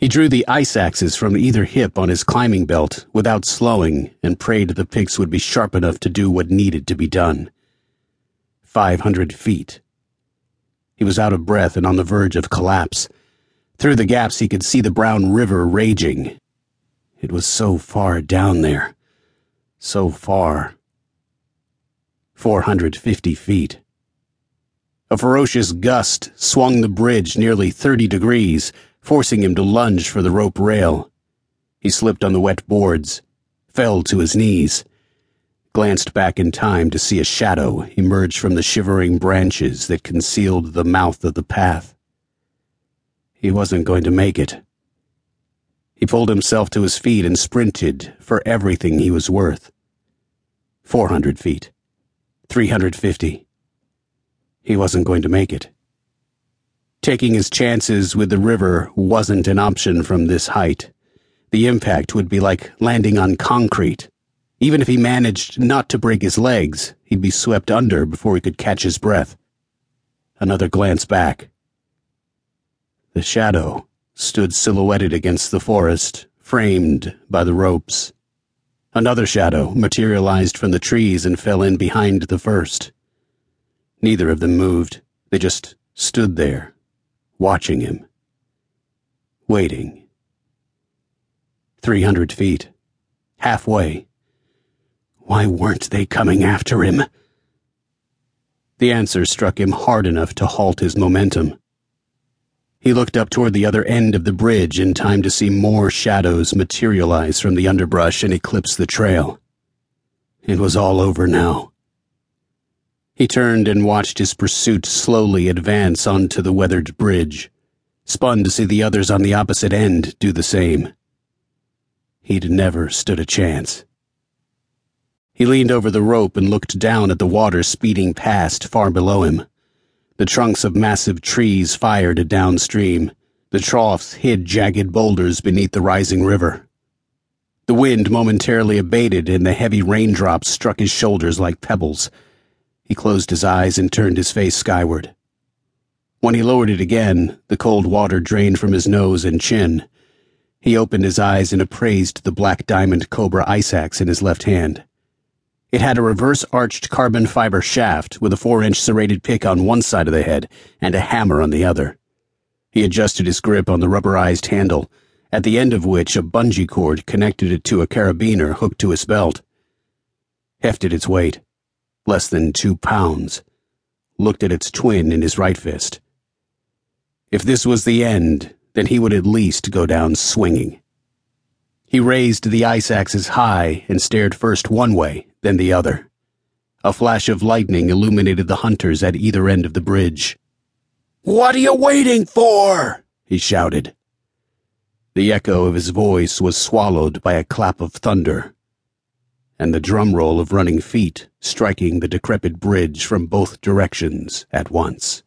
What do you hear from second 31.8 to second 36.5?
He slipped on the wet boards, fell to his knees, glanced back in